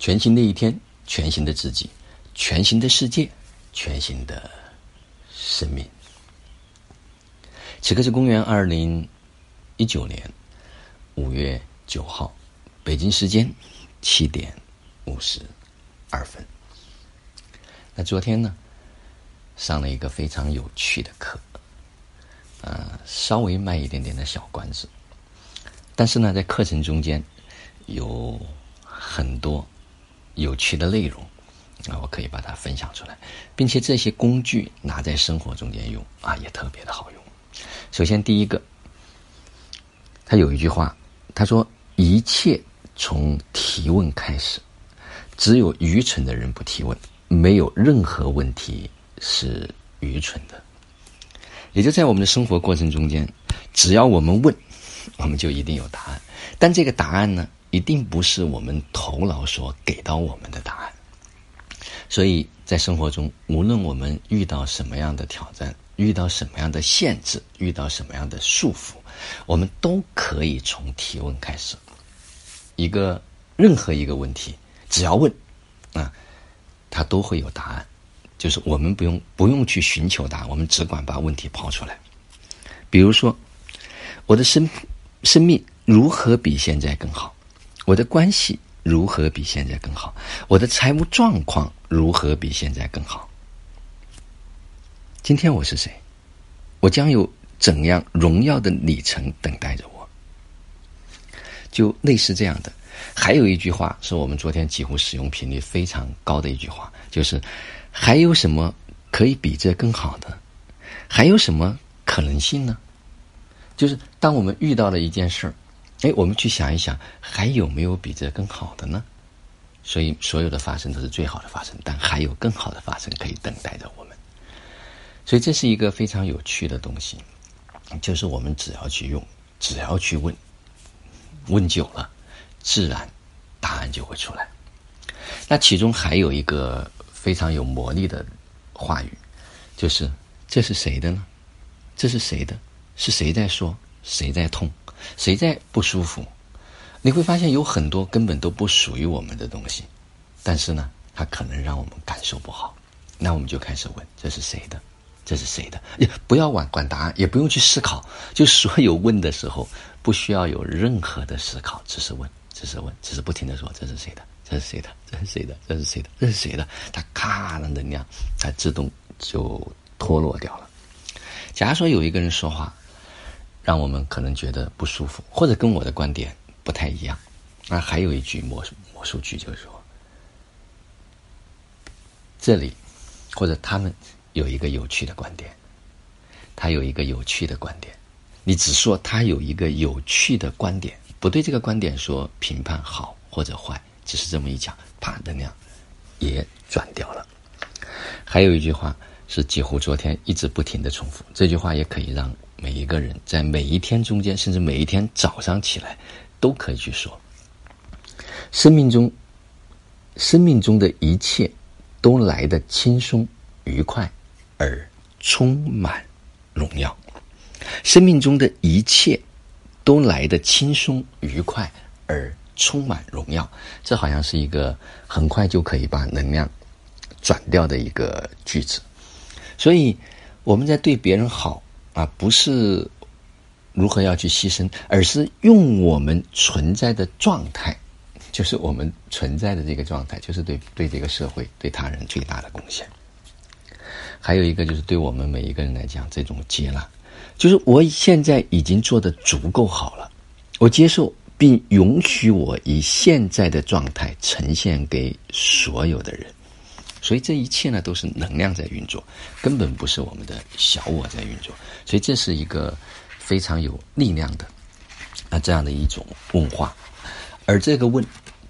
[0.00, 1.90] 全新的一天，全新的自己，
[2.34, 3.30] 全新的世界，
[3.70, 4.50] 全新的
[5.30, 5.86] 生命。
[7.82, 9.06] 此刻是公元二零
[9.76, 10.32] 一九年
[11.16, 12.34] 五月九号，
[12.82, 13.52] 北京时间
[14.00, 14.50] 七点
[15.04, 15.42] 五十
[16.08, 16.42] 二分。
[17.94, 18.56] 那昨天呢，
[19.58, 21.38] 上了一个非常有趣的课，
[22.62, 24.88] 呃，稍微卖一点点的小关子，
[25.94, 27.22] 但是呢，在课程中间
[27.84, 28.40] 有
[28.82, 29.62] 很多。
[30.40, 31.22] 有趣的内容，
[31.88, 33.16] 啊，我可以把它分享出来，
[33.54, 37.22] 并且这些工具拿在生活中间用啊，也特别的好用。
[37.92, 38.60] 首先，第一个，
[40.24, 40.96] 他有一句话，
[41.34, 41.66] 他说
[41.96, 42.58] ：“一切
[42.96, 44.60] 从提问开始，
[45.36, 46.96] 只有愚蠢的人不提问，
[47.28, 49.68] 没有任何问题是
[50.00, 50.62] 愚蠢的。”
[51.74, 53.30] 也就在我们的生活过程中间，
[53.74, 54.56] 只要我们问，
[55.18, 56.20] 我们就一定有答案。
[56.58, 57.46] 但这个答案呢？
[57.70, 60.92] 一定不是我们头脑所给到我们的答案，
[62.08, 68.94] 所以在生活中，无论我们遇到什么样的挑战，遇到什么样的限制，遇到什么样的束缚，
[69.46, 71.76] 我们都可以从提问开始。
[72.76, 73.22] 一个
[73.56, 74.54] 任何一个问题，
[74.88, 75.32] 只要问，
[75.92, 76.12] 啊，
[76.90, 77.86] 它都会有答案。
[78.38, 81.98] 就是我们不用不用去寻求答案，我们只管把问题抛出来。
[82.88, 83.36] 比如说，
[84.26, 84.68] 我的生
[85.22, 87.32] 生命如何比现在更好？
[87.90, 90.14] 我的关系如何比现在更好？
[90.46, 93.28] 我的财务状况如何比现在更好？
[95.24, 95.92] 今天我是谁？
[96.78, 100.08] 我将有怎样荣耀的里程等待着我？
[101.72, 102.72] 就类似这样的。
[103.12, 107.42] 还有一句话是我们昨天几乎使用频率非常高的一句话，就是
[107.90, 108.72] 还有什么
[109.10, 110.38] 可以比这更好的？
[111.08, 112.78] 还有什么可能性呢？
[113.76, 115.54] 就是当我们遇到了一件事儿。
[116.02, 119.04] 哎，我们去想一想，还有没有比这更好的呢？
[119.82, 124.16] 所以，所有的发生都是最好的发生，但还有更好的发生可以等待着我们。
[125.24, 127.18] 所以，这是一个非常有趣的东西，
[128.00, 129.22] 就是我们只要去用，
[129.58, 130.34] 只要去问，
[131.48, 132.08] 问久了，
[132.62, 133.08] 自然
[133.58, 134.48] 答案就会出来。
[135.48, 138.24] 那其中还有一个非常有魔力的
[138.72, 139.12] 话语，
[139.76, 140.10] 就是
[140.46, 141.24] 这是谁的呢？
[141.96, 142.58] 这是谁的？
[142.96, 143.76] 是谁在说？
[144.02, 144.70] 谁在痛？
[145.16, 146.24] 谁在不舒服？
[147.02, 149.84] 你会发现有很多根本都不属于我们的东西，
[150.42, 152.76] 但是呢，它可能让我们感受不好。
[153.18, 154.78] 那我们就开始问：这是谁的？
[155.24, 155.80] 这是谁的？
[155.98, 158.06] 也不要管管答案，也不用去思考。
[158.34, 159.66] 就所有问的时候，
[160.02, 164.22] 不需要有任何的思考，只是问，只是问，只是不停的说：这是谁的？
[164.44, 164.90] 这是谁的？
[165.10, 165.56] 这是谁的？
[165.66, 166.10] 这是谁的？
[166.18, 166.68] 这是谁的？
[166.92, 168.04] 它咔的能量，
[168.38, 169.60] 它自动就
[169.98, 170.68] 脱落掉了。
[171.54, 172.74] 假如说有一个人说话。
[173.70, 177.16] 让我们可能觉得不舒服，或者跟我的观点不太一样。
[177.68, 179.80] 那还有一句魔术魔术句，就是说，
[182.40, 182.72] 这里
[183.32, 183.94] 或者他们
[184.32, 185.54] 有一个有趣的观点，
[186.56, 187.94] 他有一个有趣的观点，
[188.42, 195.54] 你只说他有一个有趣的观点，不对这个观点说评判好或者坏，只是这么一讲，啪，能量
[196.18, 197.24] 也转掉了。
[198.24, 198.96] 还有一句话
[199.28, 202.28] 是几乎昨天一直不停的重复，这句话也可以让。
[202.62, 205.96] 每一个人在每一天中间，甚至每一天早上起来，
[206.38, 207.18] 都可以去说：
[208.52, 209.10] 生命中，
[210.16, 211.50] 生命中的一切
[212.02, 213.26] 都来得轻松
[213.64, 214.12] 愉快
[214.58, 214.86] 而
[215.20, 216.04] 充满
[216.52, 216.94] 荣耀。
[217.82, 219.18] 生命中的一切
[219.82, 221.72] 都来得轻松愉快
[222.06, 223.50] 而充满荣耀。
[223.82, 226.46] 这好像是一个很快就可以把能量
[227.22, 228.82] 转掉的一个句子。
[229.56, 229.96] 所以
[230.44, 231.62] 我们在对别人好。
[232.00, 232.88] 啊，不是
[233.74, 237.76] 如何要去牺牲，而是用我们存在的状态，
[238.32, 242.86] 就是我们存在的这个状态，就是对对这个社会、对他人最大的贡献。
[244.18, 246.82] 还有一个就是对我们每一个人来讲，这种接纳，
[247.36, 250.10] 就是我现在已经做的足够好了，
[250.58, 256.24] 我接受并允许我以现在的状态呈现给所有的人。
[257.02, 259.02] 所以这一切呢，都是能量在运作，
[259.40, 261.54] 根本不是我们的小我在运作。
[261.86, 262.76] 所以这是一个
[263.18, 264.46] 非常有力量的
[265.30, 266.76] 啊这样的一种问话，
[267.46, 268.04] 而这个问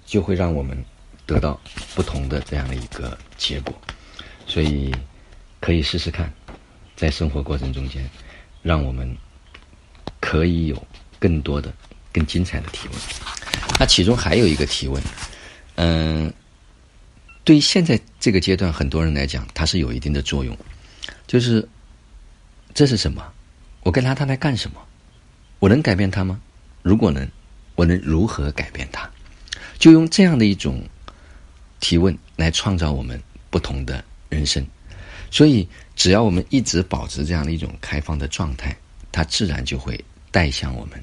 [0.05, 0.77] 就会让我们
[1.25, 1.59] 得到
[1.95, 3.73] 不同的这样的一个结果。
[4.45, 4.93] 所以
[5.61, 6.31] 可以试试看，
[6.97, 8.09] 在生活过程中间，
[8.61, 9.15] 让我们
[10.19, 10.87] 可以有
[11.19, 11.73] 更多的、
[12.11, 12.97] 更精彩的提问。
[13.79, 15.01] 那其中还有一个提问，
[15.75, 16.31] 嗯。
[17.43, 20.57] 对于现在这个阶段，很多人来讲，它是有一定的作用。
[21.27, 21.67] 就是
[22.73, 23.23] 这是什么？
[23.83, 24.79] 我跟他，他来干什么？
[25.59, 26.39] 我能改变他吗？
[26.81, 27.27] 如果能，
[27.75, 29.09] 我能如何改变他？
[29.79, 30.83] 就用这样的一种
[31.79, 34.65] 提问来创造我们不同的人生。
[35.31, 38.75] 所以，只要我们一直保持这样的一种开放的状态，
[39.11, 41.01] 它自然就会带向我们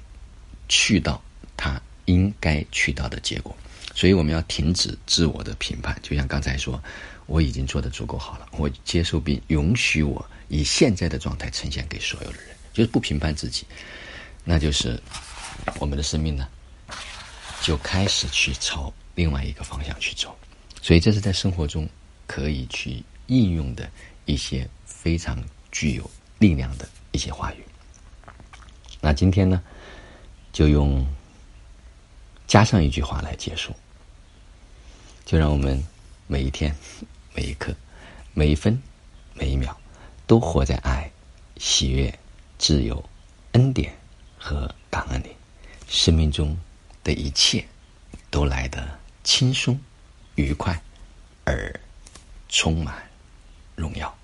[0.68, 1.20] 去到
[1.56, 3.56] 它应该去到的结果。
[3.98, 5.98] 所以，我们要停止自我的评判。
[6.04, 6.80] 就像刚才说，
[7.26, 13.66] 我已经做的足够好了，我接受并允许我以现在的状态呈现给所有的人，就是不评判自己，
[14.44, 15.02] 那就是
[15.80, 16.46] 我们的生命呢。
[17.60, 20.32] 就开始去朝另外一个方向去走，
[20.80, 21.88] 所以这是在生活中
[22.24, 23.90] 可以去应用的
[24.26, 25.42] 一些非常
[25.72, 26.08] 具有
[26.38, 27.64] 力量的一些话语。
[29.00, 29.60] 那今天呢，
[30.52, 31.04] 就用
[32.46, 33.74] 加上一句话来结束，
[35.28, 35.84] 就让我们
[36.26, 36.74] 每一天、
[37.36, 37.76] 每一刻、
[38.32, 38.82] 每一分、
[39.34, 39.76] 每一秒，
[40.26, 41.12] 都活在爱、
[41.58, 42.18] 喜悦、
[42.56, 43.04] 自由、
[43.52, 43.94] 恩典
[44.38, 45.36] 和感恩里，
[45.86, 46.56] 生命中。
[47.04, 47.64] 的一切
[48.28, 49.80] 都来得轻松、
[50.34, 50.82] 愉快
[51.44, 51.80] 而
[52.50, 53.08] 充满
[53.76, 54.17] 荣耀。